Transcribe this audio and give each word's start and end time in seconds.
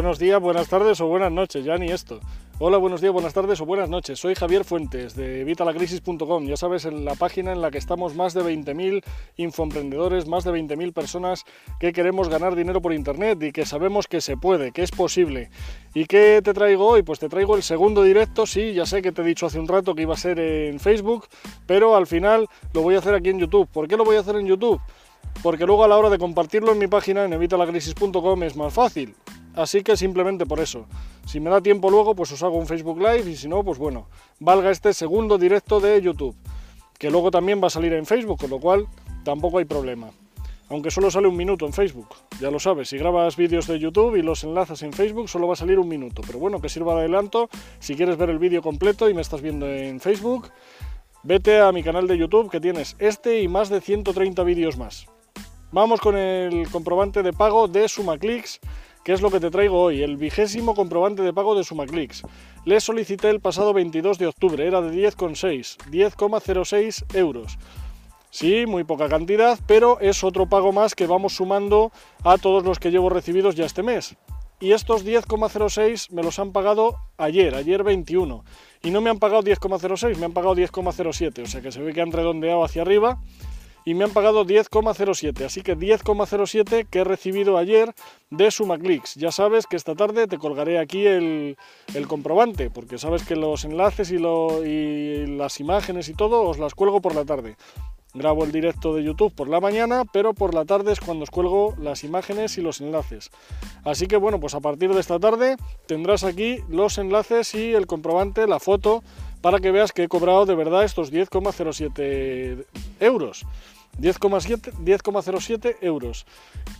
Buenos 0.00 0.18
días, 0.18 0.40
buenas 0.40 0.66
tardes 0.66 0.98
o 1.02 1.08
buenas 1.08 1.30
noches, 1.30 1.62
ya 1.62 1.76
ni 1.76 1.90
esto. 1.90 2.20
Hola, 2.58 2.78
buenos 2.78 3.02
días, 3.02 3.12
buenas 3.12 3.34
tardes 3.34 3.60
o 3.60 3.66
buenas 3.66 3.90
noches. 3.90 4.18
Soy 4.18 4.34
Javier 4.34 4.64
Fuentes 4.64 5.14
de 5.14 5.44
Vitalacrisis.com. 5.44 6.46
Ya 6.46 6.56
sabes, 6.56 6.86
en 6.86 7.04
la 7.04 7.16
página 7.16 7.52
en 7.52 7.60
la 7.60 7.70
que 7.70 7.76
estamos 7.76 8.14
más 8.14 8.32
de 8.32 8.40
20.000 8.40 9.04
infoemprendedores, 9.36 10.26
más 10.26 10.44
de 10.44 10.52
20.000 10.52 10.94
personas 10.94 11.44
que 11.78 11.92
queremos 11.92 12.30
ganar 12.30 12.56
dinero 12.56 12.80
por 12.80 12.94
internet 12.94 13.42
y 13.42 13.52
que 13.52 13.66
sabemos 13.66 14.06
que 14.06 14.22
se 14.22 14.38
puede, 14.38 14.72
que 14.72 14.82
es 14.82 14.90
posible. 14.90 15.50
¿Y 15.92 16.06
qué 16.06 16.40
te 16.42 16.54
traigo 16.54 16.86
hoy? 16.86 17.02
Pues 17.02 17.18
te 17.18 17.28
traigo 17.28 17.54
el 17.54 17.62
segundo 17.62 18.02
directo. 18.02 18.46
Sí, 18.46 18.72
ya 18.72 18.86
sé 18.86 19.02
que 19.02 19.12
te 19.12 19.20
he 19.20 19.24
dicho 19.26 19.44
hace 19.44 19.60
un 19.60 19.68
rato 19.68 19.94
que 19.94 20.00
iba 20.00 20.14
a 20.14 20.16
ser 20.16 20.40
en 20.40 20.80
Facebook, 20.80 21.26
pero 21.66 21.94
al 21.94 22.06
final 22.06 22.48
lo 22.72 22.80
voy 22.80 22.94
a 22.94 23.00
hacer 23.00 23.14
aquí 23.14 23.28
en 23.28 23.38
YouTube. 23.38 23.68
¿Por 23.68 23.86
qué 23.86 23.98
lo 23.98 24.06
voy 24.06 24.16
a 24.16 24.20
hacer 24.20 24.36
en 24.36 24.46
YouTube? 24.46 24.80
Porque 25.42 25.66
luego 25.66 25.84
a 25.84 25.88
la 25.88 25.96
hora 25.96 26.10
de 26.10 26.18
compartirlo 26.18 26.72
en 26.72 26.78
mi 26.78 26.86
página 26.86 27.24
en 27.24 27.32
evitalacrisis.com 27.32 28.42
es 28.42 28.56
más 28.56 28.72
fácil. 28.72 29.14
Así 29.54 29.82
que 29.82 29.96
simplemente 29.96 30.46
por 30.46 30.60
eso. 30.60 30.86
Si 31.26 31.40
me 31.40 31.50
da 31.50 31.60
tiempo 31.60 31.90
luego, 31.90 32.14
pues 32.14 32.32
os 32.32 32.42
hago 32.42 32.56
un 32.56 32.66
Facebook 32.66 32.98
Live 32.98 33.30
y 33.30 33.36
si 33.36 33.48
no, 33.48 33.64
pues 33.64 33.78
bueno, 33.78 34.08
valga 34.38 34.70
este 34.70 34.92
segundo 34.92 35.38
directo 35.38 35.80
de 35.80 36.00
YouTube, 36.00 36.36
que 36.98 37.10
luego 37.10 37.30
también 37.30 37.60
va 37.62 37.66
a 37.66 37.70
salir 37.70 37.92
en 37.92 38.06
Facebook, 38.06 38.40
con 38.40 38.50
lo 38.50 38.60
cual 38.60 38.86
tampoco 39.24 39.58
hay 39.58 39.64
problema. 39.64 40.10
Aunque 40.68 40.92
solo 40.92 41.10
sale 41.10 41.26
un 41.26 41.36
minuto 41.36 41.66
en 41.66 41.72
Facebook, 41.72 42.08
ya 42.40 42.48
lo 42.48 42.60
sabes, 42.60 42.88
si 42.88 42.96
grabas 42.96 43.36
vídeos 43.36 43.66
de 43.66 43.80
YouTube 43.80 44.14
y 44.14 44.22
los 44.22 44.44
enlazas 44.44 44.82
en 44.82 44.92
Facebook 44.92 45.28
solo 45.28 45.48
va 45.48 45.54
a 45.54 45.56
salir 45.56 45.80
un 45.80 45.88
minuto, 45.88 46.22
pero 46.24 46.38
bueno, 46.38 46.60
que 46.60 46.68
sirva 46.68 46.94
de 46.94 47.00
adelanto, 47.00 47.50
si 47.80 47.96
quieres 47.96 48.16
ver 48.16 48.30
el 48.30 48.38
vídeo 48.38 48.62
completo 48.62 49.08
y 49.10 49.14
me 49.14 49.20
estás 49.20 49.40
viendo 49.40 49.68
en 49.68 49.98
Facebook, 49.98 50.48
vete 51.24 51.58
a 51.58 51.72
mi 51.72 51.82
canal 51.82 52.06
de 52.06 52.16
YouTube 52.16 52.50
que 52.50 52.60
tienes 52.60 52.94
este 53.00 53.42
y 53.42 53.48
más 53.48 53.68
de 53.68 53.80
130 53.80 54.44
vídeos 54.44 54.76
más. 54.76 55.06
Vamos 55.72 56.00
con 56.00 56.16
el 56.16 56.68
comprobante 56.70 57.22
de 57.22 57.32
pago 57.32 57.68
de 57.68 57.88
SumaClicks 57.88 58.60
¿Qué 59.04 59.14
es 59.14 59.22
lo 59.22 59.30
que 59.30 59.40
te 59.40 59.50
traigo 59.50 59.80
hoy? 59.80 60.02
El 60.02 60.18
vigésimo 60.18 60.74
comprobante 60.74 61.22
de 61.22 61.32
pago 61.32 61.54
de 61.54 61.64
SumaClicks. 61.64 62.22
Le 62.66 62.80
solicité 62.80 63.30
el 63.30 63.40
pasado 63.40 63.72
22 63.72 64.18
de 64.18 64.26
octubre, 64.26 64.66
era 64.66 64.82
de 64.82 64.92
10,6, 64.92 65.78
10,06 65.90 67.16
euros. 67.16 67.58
Sí, 68.28 68.66
muy 68.66 68.84
poca 68.84 69.08
cantidad, 69.08 69.58
pero 69.66 69.98
es 70.00 70.22
otro 70.22 70.46
pago 70.46 70.72
más 70.72 70.94
que 70.94 71.06
vamos 71.06 71.34
sumando 71.34 71.92
a 72.24 72.36
todos 72.36 72.62
los 72.62 72.78
que 72.78 72.90
llevo 72.90 73.08
recibidos 73.08 73.54
ya 73.54 73.64
este 73.64 73.82
mes. 73.82 74.16
Y 74.60 74.72
estos 74.72 75.06
10,06 75.06 76.10
me 76.10 76.22
los 76.22 76.38
han 76.38 76.52
pagado 76.52 76.98
ayer, 77.16 77.54
ayer 77.54 77.82
21. 77.82 78.44
Y 78.82 78.90
no 78.90 79.00
me 79.00 79.08
han 79.08 79.18
pagado 79.18 79.42
10,06, 79.42 80.18
me 80.18 80.26
han 80.26 80.32
pagado 80.32 80.54
10,07. 80.54 81.42
O 81.42 81.46
sea 81.46 81.62
que 81.62 81.72
se 81.72 81.80
ve 81.80 81.94
que 81.94 82.02
han 82.02 82.12
redondeado 82.12 82.62
hacia 82.62 82.82
arriba 82.82 83.18
y 83.84 83.94
me 83.94 84.04
han 84.04 84.10
pagado 84.10 84.44
10,07. 84.44 85.44
Así 85.44 85.62
que 85.62 85.76
10,07 85.76 86.86
que 86.88 86.98
he 87.00 87.04
recibido 87.04 87.58
ayer 87.58 87.94
de 88.30 88.50
SumaClicks. 88.50 89.14
Ya 89.16 89.32
sabes 89.32 89.66
que 89.66 89.76
esta 89.76 89.94
tarde 89.94 90.26
te 90.26 90.38
colgaré 90.38 90.78
aquí 90.78 91.06
el, 91.06 91.56
comprobante, 92.08 92.70
porque 92.70 92.98
sabes 92.98 93.24
que 93.24 93.36
los 93.36 93.64
enlaces 93.64 94.10
y, 94.10 94.16
y 94.16 95.26
las 95.26 95.60
imágenes 95.60 96.08
y 96.08 96.14
todo 96.14 96.42
os 96.42 96.58
las 96.58 96.74
cuelgo 96.74 97.00
por 97.00 97.14
la 97.14 97.24
tarde. 97.24 97.56
Grabo 98.12 98.42
el 98.42 98.50
directo 98.50 98.92
de 98.92 99.04
YouTube 99.04 99.32
por 99.32 99.48
la 99.48 99.60
mañana, 99.60 100.04
pero 100.04 100.34
por 100.34 100.52
la 100.52 100.64
tarde 100.64 100.92
es 100.92 100.98
cuando 100.98 101.22
os 101.22 101.30
cuelgo 101.30 101.76
las 101.80 102.02
imágenes 102.02 102.58
y 102.58 102.60
los 102.60 102.80
enlaces. 102.80 103.30
Así 103.84 104.08
que 104.08 104.16
bueno, 104.16 104.40
pues 104.40 104.54
a 104.54 104.60
partir 104.60 104.92
de 104.92 104.98
esta 104.98 105.20
tarde 105.20 105.56
tendrás 105.86 106.24
aquí 106.24 106.58
los 106.68 106.98
enlaces 106.98 107.54
y 107.54 107.72
el 107.72 107.86
comprobante, 107.86 108.48
la 108.48 108.58
foto 108.58 109.04
para 109.40 109.58
que 109.58 109.70
veas 109.70 109.92
que 109.92 110.04
he 110.04 110.08
cobrado 110.08 110.46
de 110.46 110.54
verdad 110.54 110.84
estos 110.84 111.12
10,07 111.12 112.66
euros. 113.00 113.46
10,07 113.98 115.76
euros. 115.80 116.26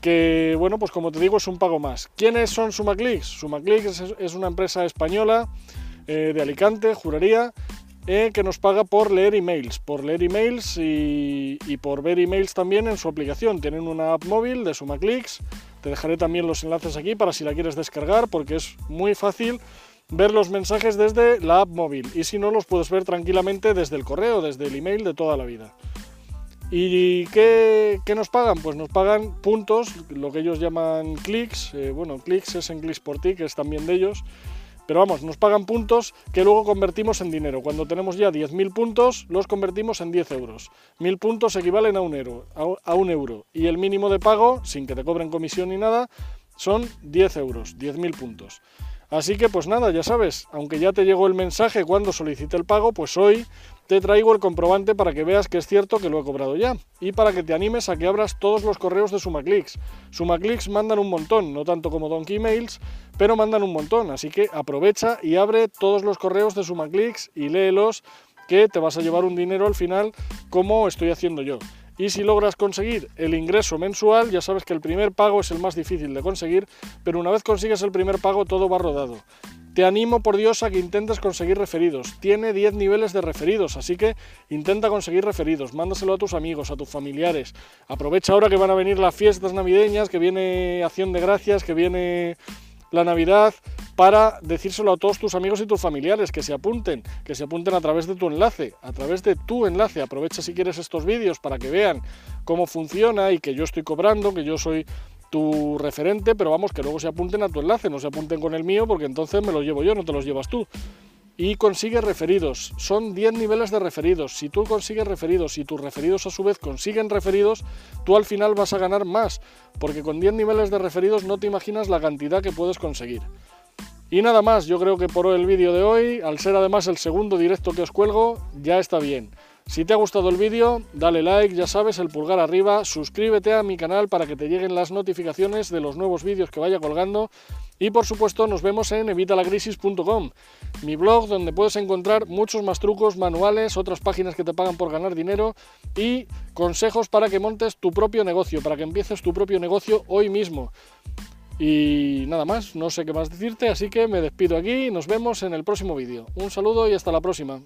Que 0.01 0.55
bueno, 0.59 0.79
pues 0.79 0.91
como 0.91 1.13
te 1.13 1.21
digo, 1.21 1.37
es 1.37 1.47
un 1.47 1.59
pago 1.59 1.79
más. 1.79 2.09
¿Quiénes 2.17 2.51
son 2.51 2.73
SumaClicks? 2.73 3.27
SumaClicks 3.27 4.03
es, 4.19 4.35
una 4.35 4.47
empresa 4.47 4.85
española 4.85 5.49
eh, 6.07 6.33
de 6.35 6.43
Alicante, 6.43 6.95
juraría, 6.95 7.53
eh, 8.07 8.31
que 8.33 8.43
nos 8.43 8.59
paga 8.59 8.85
por 8.85 9.11
leer 9.11 9.35
emails, 9.35 9.79
por 9.79 10.05
leer 10.05 10.23
emails 10.23 10.79
y, 10.79 11.59
por 11.83 12.03
ver 12.03 12.19
emails 12.19 12.55
también 12.55 12.89
en 12.89 12.97
su 12.97 13.09
aplicación. 13.09 13.61
Tienen 13.61 13.87
una 13.87 14.15
app 14.15 14.25
móvil 14.25 14.65
de 14.65 14.73
SumaClicks. 14.75 15.41
Te 15.83 15.91
dejaré 15.91 16.17
también 16.17 16.47
los 16.47 16.65
enlaces 16.65 16.97
aquí 16.97 17.15
para 17.15 17.33
si 17.33 17.45
la 17.45 17.55
quieres 17.55 17.77
descargar, 17.77 18.29
porque 18.29 18.57
es 18.57 18.77
muy 18.89 19.15
fácil 19.15 19.61
ver 20.11 20.33
los 20.33 20.51
mensajes 20.51 20.97
desde 20.97 21.41
la 21.41 21.63
app 21.63 21.69
móvil 21.69 22.09
y 22.15 22.25
si 22.25 22.39
no 22.39 22.51
los 22.51 22.67
puedes 22.67 22.91
ver 22.91 23.05
tranquilamente 23.05 23.75
desde 23.75 23.97
el 23.97 24.05
correo, 24.05 24.43
desde 24.43 24.67
el 24.67 24.77
email 24.77 25.05
de 25.05 25.15
toda 25.15 25.37
la 25.37 25.45
vida. 25.45 25.75
¿Y 26.73 27.27
qué, 27.27 28.01
nos 28.15 28.29
pagan? 28.29 28.59
Pues 28.63 28.77
nos 28.77 28.89
pagan 28.89 29.41
puntos, 29.41 29.93
lo 30.09 30.31
que 30.31 30.39
ellos 30.39 30.61
llaman 30.61 31.17
clics, 31.17 31.75
eh, 31.75 31.91
bueno, 31.91 32.19
clics 32.19 32.55
es 32.55 32.71
en 32.71 32.81
clics 32.81 33.01
por 33.01 33.19
ti, 33.19 33.35
que 33.35 33.45
es 33.45 33.57
también 33.57 33.87
de 33.87 33.95
ellos, 33.95 34.23
pero 34.87 35.01
vamos, 35.01 35.23
nos 35.23 35.37
pagan 35.37 35.67
puntos 35.67 36.15
que 36.33 36.45
luego 36.45 36.65
convertimos 36.65 37.21
en 37.21 37.31
dinero. 37.33 37.61
Cuando 37.63 37.87
tenemos 37.87 38.17
ya 38.17 38.31
10.000 38.31 38.73
puntos, 38.73 39.27
los 39.29 39.47
convertimos 39.47 40.01
en 40.01 40.11
10 40.11 40.33
euros. 40.33 40.71
1.000 40.99 41.19
puntos 41.19 41.57
equivalen 41.57 41.97
a 41.97 42.01
un, 42.01 42.15
euro, 42.15 42.47
a 42.55 42.95
un 42.95 43.11
euro 43.11 43.47
y 43.53 43.67
el 43.67 43.79
mínimo 43.79 44.09
de 44.09 44.19
pago, 44.19 44.65
sin 44.65 44.87
que 44.87 44.95
te 44.95 45.05
cobren 45.05 45.31
comisión 45.31 45.69
ni 45.69 45.77
nada, 45.77 46.09
son 46.57 46.89
10 47.03 47.37
euros, 47.37 47.79
10.000 47.79 48.17
puntos. 48.17 48.63
Así 49.11 49.37
que 49.37 49.49
pues 49.49 49.67
nada, 49.67 49.91
ya 49.91 50.05
sabes, 50.05 50.47
aunque 50.53 50.79
ya 50.79 50.93
te 50.93 51.05
llegó 51.05 51.27
el 51.27 51.35
mensaje 51.35 51.85
cuando 51.85 52.13
solicité 52.13 52.57
el 52.57 52.65
pago, 52.65 52.93
pues 52.93 53.17
hoy 53.17 53.45
te 53.89 54.01
traigo 54.01 54.33
el 54.33 54.39
comprobante 54.39 54.95
para 54.95 55.13
que 55.13 55.25
veas 55.25 55.49
que 55.49 55.59
es 55.59 55.67
cierto 55.67 55.99
que 55.99 56.09
lo 56.09 56.21
he 56.21 56.23
cobrado 56.23 56.55
ya 56.55 56.77
y 57.01 57.11
para 57.11 57.33
que 57.33 57.43
te 57.43 57.53
animes 57.53 57.89
a 57.89 57.97
que 57.97 58.07
abras 58.07 58.39
todos 58.39 58.63
los 58.63 58.79
correos 58.79 59.11
de 59.11 59.19
SumaClicks. 59.19 59.81
SumaClicks 60.13 60.69
mandan 60.69 61.01
un 61.01 61.11
montón, 61.11 61.53
no 61.53 61.65
tanto 61.65 61.91
como 61.91 62.09
Donkey 62.09 62.39
Mails, 62.39 62.79
pero 63.19 63.35
mandan 63.35 63.65
un 63.65 63.73
montón, 63.73 64.13
así 64.13 64.31
que 64.31 64.49
aprovecha 64.53 65.19
y 65.25 65.35
abre 65.35 65.67
todos 65.67 66.05
los 66.05 66.17
correos 66.17 66.55
de 66.55 66.63
SumaClicks 66.63 67.33
y 67.35 67.49
léelos 67.49 68.05
que 68.47 68.69
te 68.69 68.79
vas 68.79 68.97
a 68.97 69.01
llevar 69.01 69.25
un 69.25 69.35
dinero 69.35 69.67
al 69.67 69.75
final 69.75 70.13
como 70.51 70.87
estoy 70.87 71.11
haciendo 71.11 71.43
yo. 71.43 71.59
Y 72.01 72.09
si 72.09 72.23
logras 72.23 72.57
conseguir 72.57 73.09
el 73.17 73.35
ingreso 73.35 73.77
mensual, 73.77 74.31
ya 74.31 74.41
sabes 74.41 74.65
que 74.65 74.73
el 74.73 74.81
primer 74.81 75.13
pago 75.13 75.43
es 75.43 75.51
el 75.51 75.59
más 75.59 75.75
difícil 75.75 76.15
de 76.15 76.23
conseguir, 76.23 76.67
pero 77.05 77.21
una 77.21 77.31
vez 77.31 77.43
consigues 77.43 77.83
el 77.83 77.93
primer 77.93 78.19
pago 78.21 78.47
todo 78.47 78.71
va 78.71 78.79
rodado. 78.79 79.19
Te 79.75 79.85
animo 79.85 80.21
por 80.21 80.39
Dios 80.39 80.63
a 80.63 80.71
que 80.71 80.79
intentes 80.79 81.21
conseguir 81.21 81.59
referidos. 81.59 82.19
Tiene 82.19 82.55
10 82.55 82.73
niveles 82.73 83.13
de 83.13 83.21
referidos, 83.21 83.77
así 83.77 83.99
que 83.99 84.17
intenta 84.49 84.89
conseguir 84.89 85.27
referidos. 85.27 85.75
Mándaselo 85.75 86.15
a 86.15 86.17
tus 86.17 86.33
amigos, 86.33 86.71
a 86.71 86.77
tus 86.77 86.89
familiares. 86.89 87.53
Aprovecha 87.87 88.33
ahora 88.33 88.49
que 88.49 88.57
van 88.57 88.71
a 88.71 88.75
venir 88.75 88.99
las 88.99 89.15
fiestas 89.15 89.53
navideñas, 89.53 90.09
que 90.09 90.19
viene 90.19 90.83
Acción 90.83 91.13
de 91.13 91.21
Gracias, 91.21 91.65
que 91.65 91.75
viene 91.75 92.39
la 92.93 93.05
Navidad 93.05 93.53
para 94.01 94.39
decírselo 94.41 94.93
a 94.93 94.97
todos 94.97 95.19
tus 95.19 95.35
amigos 95.35 95.61
y 95.61 95.67
tus 95.67 95.79
familiares, 95.79 96.33
que 96.33 96.43
se 96.43 96.55
apunten, 96.55 97.03
que 97.23 97.35
se 97.35 97.45
apunten 97.45 97.75
a 97.75 97.83
través 97.83 98.07
de 98.07 98.15
tu 98.15 98.29
enlace, 98.29 98.73
a 98.81 98.93
través 98.93 99.23
de 99.23 99.37
tu 99.37 99.67
enlace. 99.67 100.01
Aprovecha 100.01 100.41
si 100.41 100.55
quieres 100.55 100.79
estos 100.79 101.05
vídeos 101.05 101.39
para 101.39 101.59
que 101.59 101.69
vean 101.69 102.01
cómo 102.45 102.67
funciona 102.67 103.31
y 103.31 103.41
que 103.41 103.55
yo 103.55 103.63
estoy 103.63 103.83
cobrando, 103.83 104.33
que 104.33 104.43
yo 104.43 104.57
soy 104.57 104.87
tu 105.31 105.77
referente, 105.77 106.35
pero 106.35 106.51
vamos, 106.51 106.73
que 106.73 106.83
luego 106.83 106.99
se 106.99 107.09
apunten 107.09 107.43
a 107.43 107.51
tu 107.51 107.61
enlace, 107.61 107.91
no 107.91 107.99
se 107.99 108.07
apunten 108.07 108.41
con 108.41 108.55
el 108.55 108.65
mío, 108.65 108.87
porque 108.87 109.05
entonces 109.05 109.45
me 109.45 109.53
los 109.53 109.65
llevo 109.65 109.83
yo, 109.83 109.95
no 109.95 110.03
te 110.03 110.15
los 110.15 110.25
llevas 110.25 110.49
tú 110.49 110.67
y 111.37 111.57
consigue 111.57 112.03
referidos. 112.03 112.73
Son 112.77 113.15
10 113.15 113.33
niveles 113.33 113.71
de 113.71 113.79
referidos. 113.79 114.37
Si 114.37 114.51
tú 114.51 114.65
consigues 114.65 115.07
referidos 115.07 115.57
y 115.57 115.65
tus 115.65 115.81
referidos 115.81 116.27
a 116.27 116.31
su 116.31 116.45
vez 116.45 116.59
consiguen 116.59 117.09
referidos, 117.09 117.65
tú 118.05 118.17
al 118.17 118.27
final 118.27 118.55
vas 118.55 118.75
a 118.75 118.79
ganar 118.79 119.07
más, 119.07 119.41
porque 119.79 120.03
con 120.03 120.21
10 120.21 120.35
niveles 120.35 120.71
de 120.71 120.79
referidos 120.79 121.25
no 121.25 121.39
te 121.39 121.47
imaginas 121.47 121.89
la 121.89 121.99
cantidad 121.99 122.43
que 122.43 122.53
puedes 122.53 122.79
conseguir. 122.79 123.23
Y 124.13 124.23
nada 124.23 124.43
más, 124.43 124.67
yo 124.67 124.81
creo 124.81 124.97
que 124.97 125.07
por 125.07 125.27
el 125.29 125.47
vídeo 125.47 125.73
de 125.73 125.85
hoy, 125.85 126.21
al 126.21 126.41
ser 126.41 126.57
además 126.57 126.89
el 126.89 126.97
segundo 126.97 127.39
directo 127.39 127.71
que 127.71 127.83
os 127.83 127.93
cuelgo, 127.93 128.39
ya 128.61 128.81
está 128.81 128.99
bien. 128.99 129.31
Si 129.67 129.85
te 129.85 129.93
ha 129.93 129.97
gustado 129.97 130.31
el 130.31 130.37
vídeo, 130.37 130.83
dale 130.93 131.23
like, 131.23 131.55
ya 131.55 131.69
sabes, 131.69 132.01
el 132.01 132.09
pulgar 132.09 132.41
arriba, 132.41 132.85
suscríbete 132.85 133.55
a 133.55 133.63
mi 133.63 133.77
canal 133.77 134.09
para 134.09 134.27
que 134.27 134.35
te 134.35 134.49
lleguen 134.49 134.75
las 134.75 134.91
notificaciones 134.91 135.71
de 135.71 135.81
los 135.81 135.97
nuevos 135.97 136.25
vídeos 136.25 136.51
que 136.51 136.59
vaya 136.59 136.81
colgando 136.81 137.31
y 137.79 137.91
por 137.91 138.05
supuesto 138.05 138.49
nos 138.49 138.63
vemos 138.63 138.91
en 138.91 139.11
evitalacrisis.com, 139.11 140.31
mi 140.83 140.97
blog 140.97 141.29
donde 141.29 141.53
puedes 141.53 141.77
encontrar 141.77 142.27
muchos 142.27 142.65
más 142.65 142.81
trucos, 142.81 143.17
manuales, 143.17 143.77
otras 143.77 144.01
páginas 144.01 144.35
que 144.35 144.43
te 144.43 144.55
pagan 144.55 144.77
por 144.77 144.91
ganar 144.91 145.15
dinero 145.15 145.55
y 145.97 146.27
consejos 146.53 147.09
para 147.09 147.29
que 147.29 147.39
montes 147.39 147.77
tu 147.77 147.93
propio 147.93 148.25
negocio, 148.25 148.61
para 148.63 148.77
que 148.77 148.83
empieces 148.83 149.23
tu 149.23 149.33
propio 149.33 149.61
negocio 149.61 150.03
hoy 150.09 150.29
mismo. 150.29 150.73
Y 151.61 152.25
nada 152.27 152.47
más, 152.47 152.75
no 152.75 152.89
sé 152.89 153.05
qué 153.05 153.13
más 153.13 153.29
decirte, 153.29 153.69
así 153.69 153.91
que 153.91 154.09
me 154.09 154.23
despido 154.23 154.57
aquí 154.57 154.87
y 154.87 154.91
nos 154.91 155.07
vemos 155.07 155.43
en 155.43 155.53
el 155.53 155.63
próximo 155.63 155.95
vídeo. 155.95 156.25
Un 156.35 156.51
saludo 156.51 156.89
y 156.89 156.95
hasta 156.95 157.13
la 157.13 157.21
próxima. 157.21 157.61